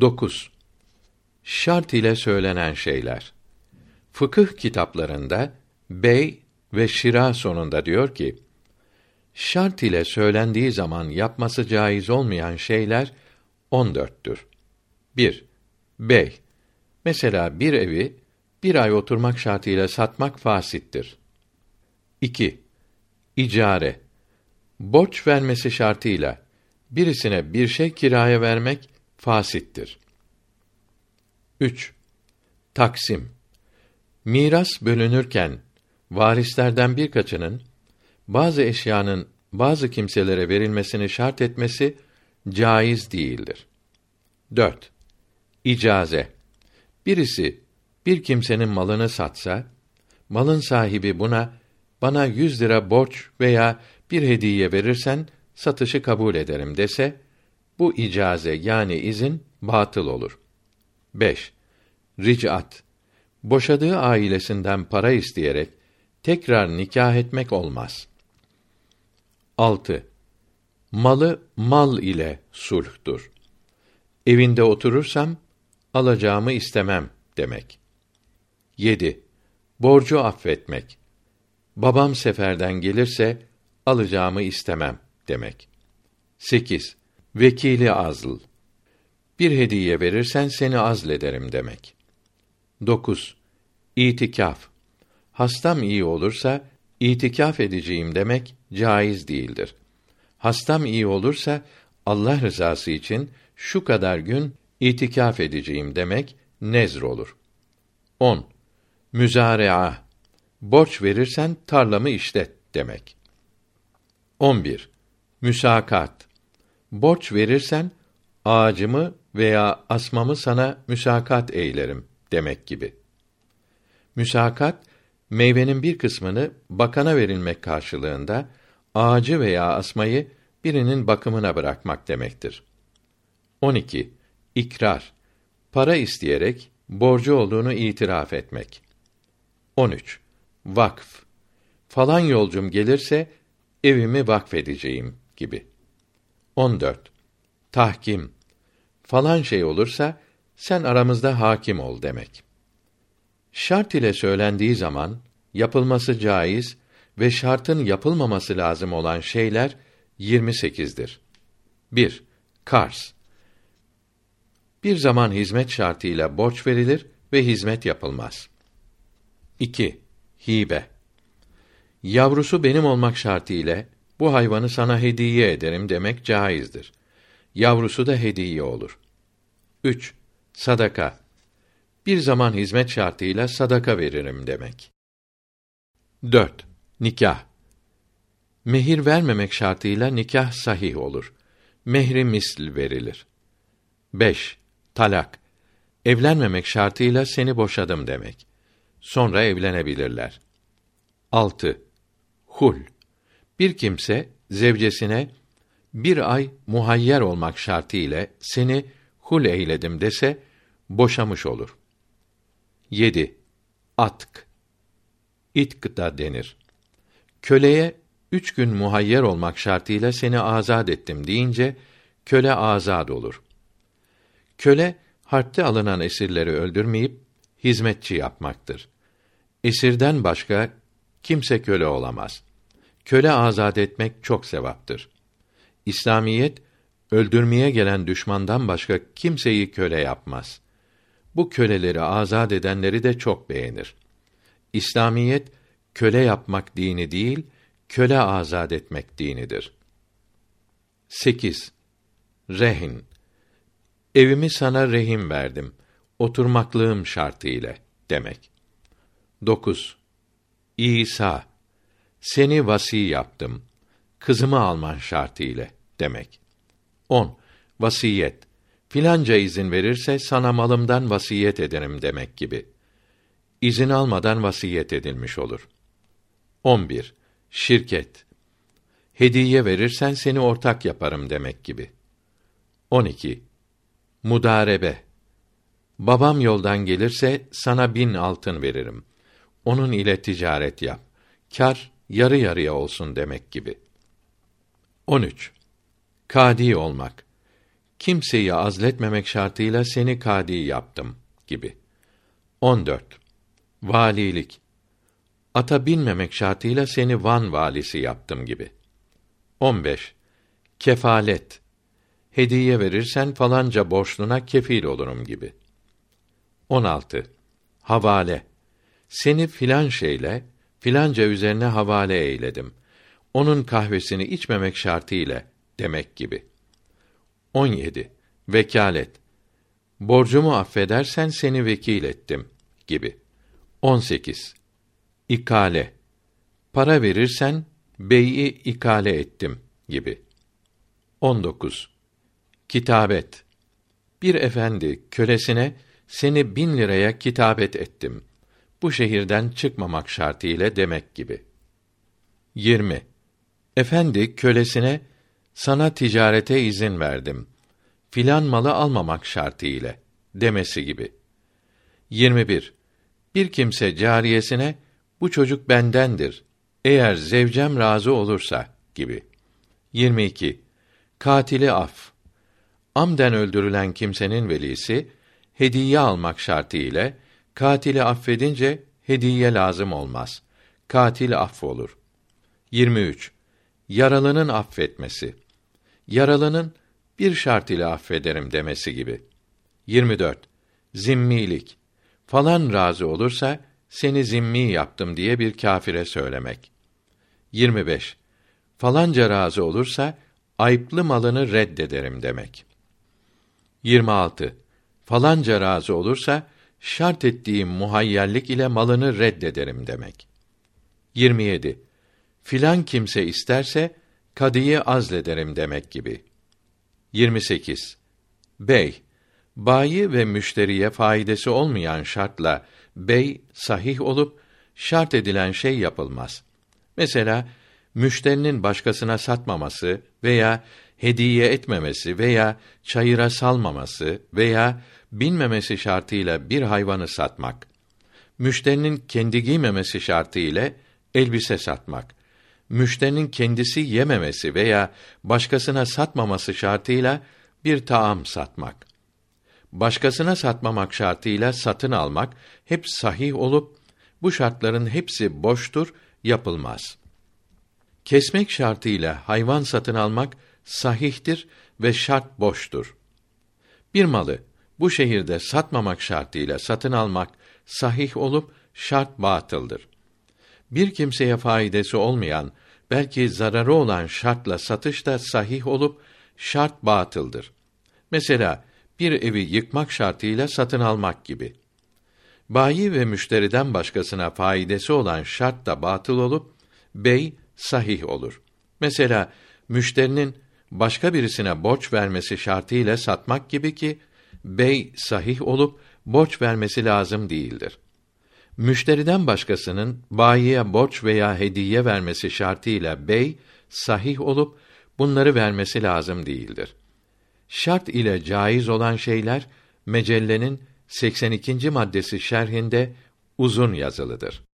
9. 0.00 0.50
Şart 1.44 1.94
ile 1.94 2.16
söylenen 2.16 2.74
şeyler. 2.74 3.32
Fıkıh 4.12 4.56
kitaplarında 4.56 5.52
bey 5.90 6.42
ve 6.72 6.88
şira 6.88 7.34
sonunda 7.34 7.86
diyor 7.86 8.14
ki: 8.14 8.38
Şart 9.34 9.82
ile 9.82 10.04
söylendiği 10.04 10.72
zaman 10.72 11.08
yapması 11.08 11.68
caiz 11.68 12.10
olmayan 12.10 12.56
şeyler 12.56 13.12
14'tür. 13.72 14.38
1. 15.16 15.44
Bey. 15.98 16.38
Mesela 17.04 17.60
bir 17.60 17.72
evi 17.72 18.16
bir 18.62 18.74
ay 18.74 18.92
oturmak 18.92 19.38
şartıyla 19.38 19.88
satmak 19.88 20.38
fasittir. 20.38 21.18
2. 22.20 22.60
İcare. 23.36 24.00
Borç 24.80 25.26
vermesi 25.26 25.70
şartıyla 25.70 26.42
birisine 26.90 27.52
bir 27.52 27.68
şey 27.68 27.94
kiraya 27.94 28.40
vermek 28.40 28.97
fasittir. 29.18 29.98
3. 31.60 31.92
Taksim. 32.74 33.30
Miras 34.24 34.82
bölünürken 34.82 35.58
varislerden 36.10 36.96
birkaçının 36.96 37.62
bazı 38.28 38.62
eşyanın 38.62 39.28
bazı 39.52 39.90
kimselere 39.90 40.48
verilmesini 40.48 41.08
şart 41.08 41.42
etmesi 41.42 41.96
caiz 42.48 43.12
değildir. 43.12 43.66
4. 44.56 44.90
İcaze. 45.64 46.28
Birisi 47.06 47.60
bir 48.06 48.22
kimsenin 48.22 48.68
malını 48.68 49.08
satsa, 49.08 49.66
malın 50.28 50.60
sahibi 50.60 51.18
buna 51.18 51.52
bana 52.02 52.24
yüz 52.24 52.62
lira 52.62 52.90
borç 52.90 53.26
veya 53.40 53.80
bir 54.10 54.22
hediye 54.22 54.72
verirsen 54.72 55.26
satışı 55.54 56.02
kabul 56.02 56.34
ederim 56.34 56.76
dese, 56.76 57.20
bu 57.78 57.96
icaze 57.96 58.52
yani 58.52 58.94
izin 58.94 59.42
batıl 59.62 60.06
olur. 60.06 60.38
5. 61.14 61.52
Ric'at. 62.18 62.82
Boşadığı 63.42 63.96
ailesinden 63.96 64.84
para 64.84 65.12
isteyerek 65.12 65.68
tekrar 66.22 66.76
nikah 66.76 67.16
etmek 67.16 67.52
olmaz. 67.52 68.08
6. 69.58 70.06
Malı 70.92 71.42
mal 71.56 71.98
ile 71.98 72.40
sulhtur. 72.52 73.30
Evinde 74.26 74.62
oturursam 74.62 75.36
alacağımı 75.94 76.52
istemem 76.52 77.10
demek. 77.36 77.78
7. 78.76 79.20
Borcu 79.80 80.20
affetmek. 80.20 80.98
Babam 81.76 82.14
seferden 82.14 82.72
gelirse 82.72 83.42
alacağımı 83.86 84.42
istemem 84.42 84.98
demek. 85.28 85.68
8. 86.38 86.97
Vekili 87.36 87.92
azl. 87.92 88.38
Bir 89.38 89.50
hediye 89.58 90.00
verirsen 90.00 90.48
seni 90.48 90.78
azlederim 90.78 91.52
demek. 91.52 91.94
9. 92.86 93.36
İtikaf. 93.96 94.68
Hastam 95.32 95.82
iyi 95.82 96.04
olursa 96.04 96.64
itikaf 97.00 97.60
edeceğim 97.60 98.14
demek 98.14 98.54
caiz 98.72 99.28
değildir. 99.28 99.74
Hastam 100.38 100.86
iyi 100.86 101.06
olursa 101.06 101.62
Allah 102.06 102.40
rızası 102.40 102.90
için 102.90 103.30
şu 103.56 103.84
kadar 103.84 104.18
gün 104.18 104.54
itikaf 104.80 105.40
edeceğim 105.40 105.96
demek 105.96 106.36
nezr 106.60 107.02
olur. 107.02 107.36
10. 108.20 108.46
Müzare'a. 109.12 110.08
Borç 110.60 111.02
verirsen 111.02 111.56
tarlamı 111.66 112.10
işlet 112.10 112.50
demek. 112.74 113.16
11. 114.38 114.88
Müsakat. 115.40 116.27
Borç 116.92 117.32
verirsen 117.32 117.90
ağacımı 118.44 119.14
veya 119.34 119.80
asmamı 119.88 120.36
sana 120.36 120.78
müsakat 120.88 121.54
eylerim 121.54 122.04
demek 122.32 122.66
gibi. 122.66 122.94
Müsakat 124.16 124.84
meyvenin 125.30 125.82
bir 125.82 125.98
kısmını 125.98 126.50
bakana 126.70 127.16
verilmek 127.16 127.62
karşılığında 127.62 128.48
ağacı 128.94 129.40
veya 129.40 129.64
asmayı 129.64 130.28
birinin 130.64 131.06
bakımına 131.06 131.56
bırakmak 131.56 132.08
demektir. 132.08 132.62
12. 133.60 134.10
İkrar. 134.54 135.12
Para 135.72 135.96
isteyerek 135.96 136.70
borcu 136.88 137.34
olduğunu 137.34 137.72
itiraf 137.72 138.32
etmek. 138.32 138.82
13. 139.76 140.20
Vakf. 140.66 141.22
Falan 141.88 142.20
yolcum 142.20 142.70
gelirse 142.70 143.30
evimi 143.84 144.28
vakfedeceğim 144.28 145.16
gibi. 145.36 145.66
14. 146.58 147.10
Tahkim. 147.72 148.32
Falan 149.02 149.42
şey 149.42 149.64
olursa 149.64 150.20
sen 150.56 150.82
aramızda 150.82 151.40
hakim 151.40 151.80
ol 151.80 152.02
demek. 152.02 152.42
Şart 153.52 153.94
ile 153.94 154.12
söylendiği 154.12 154.74
zaman 154.74 155.18
yapılması 155.54 156.18
caiz 156.18 156.76
ve 157.18 157.30
şartın 157.30 157.84
yapılmaması 157.84 158.56
lazım 158.56 158.92
olan 158.92 159.20
şeyler 159.20 159.76
28'dir. 160.20 161.20
1. 161.92 162.22
Kars. 162.64 163.12
Bir 164.84 164.96
zaman 164.96 165.32
hizmet 165.32 165.70
şartıyla 165.70 166.38
borç 166.38 166.66
verilir 166.66 167.06
ve 167.32 167.46
hizmet 167.46 167.84
yapılmaz. 167.84 168.48
2. 169.60 170.00
Hibe. 170.48 170.86
Yavrusu 172.02 172.64
benim 172.64 172.84
olmak 172.84 173.16
şartıyla 173.16 173.84
bu 174.20 174.32
hayvanı 174.32 174.68
sana 174.68 175.00
hediye 175.00 175.52
ederim 175.52 175.88
demek 175.88 176.24
caizdir. 176.24 176.92
Yavrusu 177.54 178.06
da 178.06 178.16
hediye 178.16 178.62
olur. 178.62 178.98
3. 179.84 180.14
Sadaka. 180.52 181.20
Bir 182.06 182.18
zaman 182.18 182.52
hizmet 182.52 182.90
şartıyla 182.90 183.48
sadaka 183.48 183.98
veririm 183.98 184.46
demek. 184.46 184.92
4. 186.32 186.66
Nikah. 187.00 187.44
Mehir 188.64 189.06
vermemek 189.06 189.52
şartıyla 189.52 190.06
nikah 190.06 190.52
sahih 190.52 190.96
olur. 190.96 191.32
Mehri 191.84 192.24
misl 192.24 192.74
verilir. 192.74 193.26
5. 194.14 194.58
Talak. 194.94 195.38
Evlenmemek 196.04 196.66
şartıyla 196.66 197.26
seni 197.26 197.56
boşadım 197.56 198.06
demek. 198.06 198.46
Sonra 199.00 199.44
evlenebilirler. 199.44 200.40
6. 201.32 201.82
Hul. 202.46 202.76
Bir 203.58 203.76
kimse 203.76 204.28
zevcesine 204.50 205.30
bir 205.94 206.34
ay 206.34 206.50
muhayyer 206.66 207.20
olmak 207.20 207.58
şartı 207.58 207.96
ile 207.96 208.30
seni 208.40 208.84
hul 209.18 209.44
eyledim 209.44 210.00
dese 210.00 210.38
boşamış 210.88 211.46
olur. 211.46 211.76
7. 212.90 213.34
Atk. 213.96 214.46
İtk 215.54 215.96
da 215.96 216.18
denir. 216.18 216.56
Köleye 217.42 217.94
üç 218.32 218.54
gün 218.54 218.68
muhayyer 218.76 219.22
olmak 219.22 219.58
şartıyla 219.58 220.12
seni 220.12 220.40
azad 220.40 220.88
ettim 220.88 221.26
deyince 221.26 221.76
köle 222.26 222.52
azad 222.54 223.08
olur. 223.08 223.42
Köle 224.58 224.96
harpte 225.24 225.64
alınan 225.64 226.00
esirleri 226.00 226.50
öldürmeyip 226.50 227.20
hizmetçi 227.64 228.14
yapmaktır. 228.14 228.88
Esirden 229.64 230.24
başka 230.24 230.70
kimse 231.22 231.62
köle 231.62 231.86
olamaz. 231.86 232.42
Köle 233.08 233.30
azad 233.30 233.76
etmek 233.76 234.12
çok 234.22 234.46
sevaptır. 234.46 235.08
İslamiyet 235.86 236.58
öldürmeye 237.10 237.70
gelen 237.70 238.06
düşmandan 238.06 238.68
başka 238.68 239.00
kimseyi 239.14 239.70
köle 239.70 240.00
yapmaz. 240.00 240.60
Bu 241.36 241.50
köleleri 241.50 242.00
azad 242.00 242.50
edenleri 242.50 243.02
de 243.02 243.18
çok 243.18 243.50
beğenir. 243.50 243.94
İslamiyet 244.72 245.48
köle 245.94 246.18
yapmak 246.18 246.76
dini 246.76 247.10
değil, 247.10 247.46
köle 247.88 248.20
azad 248.20 248.70
etmek 248.70 249.18
dinidir. 249.18 249.72
8. 251.08 251.72
Rehin 252.50 253.04
Evimi 254.14 254.50
sana 254.50 254.92
rehim 254.92 255.30
verdim. 255.30 255.74
Oturmaklığım 256.18 257.06
şartı 257.06 257.48
ile 257.48 257.78
demek. 258.10 258.50
9. 259.46 259.96
İsa 260.76 261.47
Seni 262.34 262.66
vasi 262.66 262.96
yaptım. 262.96 263.62
Kızımı 264.18 264.60
alman 264.60 264.98
şartı 264.98 265.42
ile 265.42 265.70
demek. 266.00 266.40
10. 267.08 267.38
Vasiyet 267.80 268.34
Filanca 268.88 269.36
izin 269.36 269.70
verirse 269.70 270.18
sana 270.18 270.52
malımdan 270.52 271.10
vasiyet 271.10 271.60
ederim 271.60 272.02
demek 272.02 272.36
gibi. 272.36 272.66
İzin 273.60 273.88
almadan 273.88 274.42
vasiyet 274.42 274.92
edilmiş 274.92 275.38
olur. 275.38 275.68
11. 276.64 277.14
Şirket 277.50 278.24
Hediye 279.12 279.64
verirsen 279.64 280.14
seni 280.14 280.40
ortak 280.40 280.84
yaparım 280.84 281.30
demek 281.30 281.64
gibi. 281.64 281.90
12. 282.90 283.42
Mudarebe 284.22 285.02
Babam 285.98 286.40
yoldan 286.40 286.78
gelirse 286.78 287.48
sana 287.52 287.94
bin 287.94 288.14
altın 288.14 288.62
veririm. 288.62 289.04
Onun 289.64 289.92
ile 289.92 290.22
ticaret 290.22 290.82
yap. 290.82 291.00
Kar 291.56 291.97
yarı 292.08 292.36
yarıya 292.36 292.74
olsun 292.74 293.16
demek 293.16 293.50
gibi. 293.50 293.78
13. 295.06 295.52
Kadi 296.28 296.76
olmak. 296.76 297.24
kimseyi 297.98 298.54
azletmemek 298.54 299.26
şartıyla 299.26 299.84
seni 299.84 300.18
kadi 300.18 300.52
yaptım 300.52 301.16
gibi. 301.46 301.76
14. 302.60 303.04
Valilik. 303.82 304.60
Ata 305.54 305.86
binmemek 305.86 306.32
şartıyla 306.34 306.86
seni 306.86 307.24
Van 307.24 307.52
valisi 307.52 307.98
yaptım 307.98 308.46
gibi. 308.46 308.72
15. 309.60 310.14
Kefalet. 310.78 311.60
Hediye 312.30 312.80
verirsen 312.80 313.34
falanca 313.34 313.90
borçluna 313.90 314.46
kefil 314.46 314.84
olurum 314.84 315.24
gibi. 315.24 315.52
16. 316.68 317.26
Havale. 317.82 318.46
Seni 319.08 319.46
filan 319.46 319.88
şeyle 319.88 320.44
filanca 320.80 321.22
üzerine 321.22 321.64
havale 321.64 322.20
eyledim. 322.20 322.74
Onun 323.34 323.62
kahvesini 323.64 324.24
içmemek 324.24 324.76
şartıyla 324.76 325.44
demek 325.78 326.16
gibi. 326.16 326.46
17. 327.54 328.12
Vekalet. 328.48 329.10
Borcumu 330.00 330.56
affedersen 330.56 331.28
seni 331.28 331.64
vekil 331.64 332.04
ettim 332.04 332.48
gibi. 332.86 333.18
18. 333.82 334.54
İkale. 335.28 335.92
Para 336.72 337.02
verirsen 337.02 337.64
beyi 337.98 338.62
ikale 338.62 339.18
ettim 339.18 339.60
gibi. 339.88 340.22
19. 341.20 341.90
Kitabet. 342.68 343.44
Bir 344.22 344.34
efendi 344.34 345.02
kölesine 345.10 345.76
seni 346.08 346.56
bin 346.56 346.76
liraya 346.76 347.18
kitabet 347.18 347.76
ettim. 347.76 348.24
Bu 348.82 348.92
şehirden 348.92 349.48
çıkmamak 349.48 350.08
şartıyla 350.08 350.76
demek 350.76 351.14
gibi. 351.14 351.44
20. 352.54 353.02
Efendi 353.76 354.34
kölesine 354.34 355.00
sana 355.54 355.94
ticarete 355.94 356.60
izin 356.60 357.00
verdim. 357.00 357.46
Filan 358.10 358.42
malı 358.42 358.72
almamak 358.72 359.26
şartıyla 359.26 359.94
demesi 360.34 360.84
gibi. 360.84 361.12
21. 362.10 362.74
Bir 363.34 363.52
kimse 363.52 363.96
cariyesine 363.96 364.74
bu 365.20 365.30
çocuk 365.30 365.68
bendendir. 365.68 366.44
Eğer 366.84 367.14
zevcem 367.14 367.78
razı 367.78 368.12
olursa 368.12 368.74
gibi. 368.94 369.24
22. 369.92 370.60
Katili 371.18 371.72
af. 371.72 372.12
Amden 372.94 373.34
öldürülen 373.34 373.92
kimsenin 373.92 374.48
velisi 374.48 375.08
hediye 375.54 375.98
almak 375.98 376.40
şartıyla 376.40 377.12
katili 377.58 378.02
affedince 378.02 378.82
hediye 379.02 379.54
lazım 379.54 379.92
olmaz. 379.92 380.42
Katil 380.88 381.38
affolur. 381.38 381.98
23. 382.70 383.32
Yaralının 383.88 384.48
affetmesi. 384.48 385.34
Yaralının 386.08 386.72
bir 387.18 387.34
şart 387.34 387.70
ile 387.70 387.86
affederim 387.86 388.52
demesi 388.52 388.94
gibi. 388.94 389.22
24. 389.86 390.38
Zimmilik. 390.94 391.76
Falan 392.26 392.72
razı 392.72 393.06
olursa 393.06 393.60
seni 393.88 394.24
zimmi 394.24 394.72
yaptım 394.72 395.16
diye 395.16 395.38
bir 395.38 395.56
kâfire 395.56 396.04
söylemek. 396.04 396.70
25. 397.52 398.16
Falanca 398.78 399.30
razı 399.30 399.64
olursa 399.64 400.18
ayıplı 400.58 401.04
malını 401.04 401.52
reddederim 401.52 402.22
demek. 402.22 402.64
26. 403.82 404.56
Falanca 405.04 405.60
razı 405.60 405.94
olursa 405.94 406.46
şart 406.80 407.24
ettiğim 407.24 407.68
muhayyerlik 407.68 408.50
ile 408.50 408.66
malını 408.66 409.18
reddederim 409.18 409.86
demek. 409.86 410.28
27. 411.14 411.78
Filan 412.42 412.84
kimse 412.84 413.26
isterse 413.26 413.94
kadıyı 414.34 414.80
azlederim 414.80 415.56
demek 415.56 415.90
gibi. 415.90 416.24
28. 417.12 417.96
Bey 418.60 419.02
bayi 419.56 420.12
ve 420.12 420.24
müşteriye 420.24 420.90
faydası 420.90 421.52
olmayan 421.52 422.02
şartla 422.02 422.66
bey 422.96 423.40
sahih 423.52 424.00
olup 424.00 424.40
şart 424.74 425.14
edilen 425.14 425.52
şey 425.52 425.78
yapılmaz. 425.78 426.42
Mesela 426.96 427.48
müşterinin 427.94 428.62
başkasına 428.62 429.18
satmaması 429.18 430.00
veya 430.24 430.64
hediye 430.96 431.48
etmemesi 431.48 432.18
veya 432.18 432.56
çayıra 432.82 433.30
salmaması 433.30 434.22
veya 434.34 434.82
binmemesi 435.12 435.78
şartıyla 435.78 436.50
bir 436.50 436.62
hayvanı 436.62 437.08
satmak. 437.08 437.66
Müşterinin 438.38 439.02
kendi 439.08 439.42
giymemesi 439.42 440.00
şartıyla 440.00 440.70
elbise 441.14 441.58
satmak. 441.58 442.14
Müşterinin 442.68 443.28
kendisi 443.28 443.80
yememesi 443.80 444.54
veya 444.54 444.92
başkasına 445.24 445.86
satmaması 445.86 446.54
şartıyla 446.54 447.22
bir 447.64 447.86
taam 447.86 448.26
satmak. 448.26 448.86
Başkasına 449.72 450.36
satmamak 450.36 450.94
şartıyla 450.94 451.52
satın 451.52 451.92
almak 451.92 452.32
hep 452.64 452.88
sahih 452.88 453.36
olup 453.36 453.78
bu 454.22 454.32
şartların 454.32 454.86
hepsi 454.86 455.42
boştur, 455.42 455.94
yapılmaz. 456.24 456.98
Kesmek 458.08 458.50
şartıyla 458.50 459.28
hayvan 459.28 459.62
satın 459.62 459.94
almak 459.94 460.36
sahihtir 460.64 461.48
ve 461.80 461.92
şart 461.92 462.40
boştur. 462.40 462.96
Bir 463.94 464.04
malı 464.04 464.38
bu 464.78 464.90
şehirde 464.90 465.38
satmamak 465.38 466.02
şartıyla 466.02 466.58
satın 466.58 466.92
almak 466.92 467.28
sahih 467.66 468.16
olup 468.16 468.50
şart 468.74 469.18
batıldır. 469.18 469.88
Bir 470.70 470.94
kimseye 470.94 471.36
faydası 471.36 471.98
olmayan, 471.98 472.52
belki 472.90 473.28
zararı 473.28 473.74
olan 473.74 474.06
şartla 474.06 474.58
satış 474.58 475.06
da 475.06 475.18
sahih 475.18 475.66
olup 475.66 476.00
şart 476.36 476.82
batıldır. 476.82 477.52
Mesela 478.10 478.64
bir 479.00 479.12
evi 479.12 479.40
yıkmak 479.40 479.92
şartıyla 479.92 480.48
satın 480.48 480.80
almak 480.80 481.24
gibi. 481.24 481.56
Bayi 482.48 482.92
ve 482.92 483.04
müşteriden 483.04 483.74
başkasına 483.74 484.30
faydası 484.30 484.94
olan 484.94 485.22
şart 485.22 485.66
da 485.66 485.82
batıl 485.82 486.18
olup 486.18 486.52
bey 486.94 487.34
sahih 487.58 488.08
olur. 488.08 488.40
Mesela 488.80 489.32
müşterinin 489.68 490.34
başka 490.70 491.14
birisine 491.14 491.62
borç 491.62 491.92
vermesi 491.92 492.38
şartıyla 492.38 492.96
satmak 492.96 493.48
gibi 493.48 493.74
ki 493.74 493.98
bey 494.44 494.92
sahih 494.96 495.42
olup 495.42 495.80
borç 496.06 496.42
vermesi 496.42 496.84
lazım 496.84 497.30
değildir. 497.30 497.78
Müşteriden 498.56 499.26
başkasının 499.26 500.02
bayiye 500.10 500.72
borç 500.72 501.04
veya 501.04 501.38
hediye 501.38 501.84
vermesi 501.84 502.30
şartıyla 502.30 503.08
bey 503.08 503.38
sahih 503.68 504.20
olup 504.20 504.58
bunları 504.98 505.34
vermesi 505.34 505.82
lazım 505.82 506.26
değildir. 506.26 506.74
Şart 507.48 507.88
ile 507.88 508.24
caiz 508.24 508.68
olan 508.68 508.96
şeyler 508.96 509.46
mecellenin 509.86 510.60
82. 510.88 511.70
maddesi 511.70 512.20
şerhinde 512.20 512.92
uzun 513.38 513.74
yazılıdır. 513.74 514.47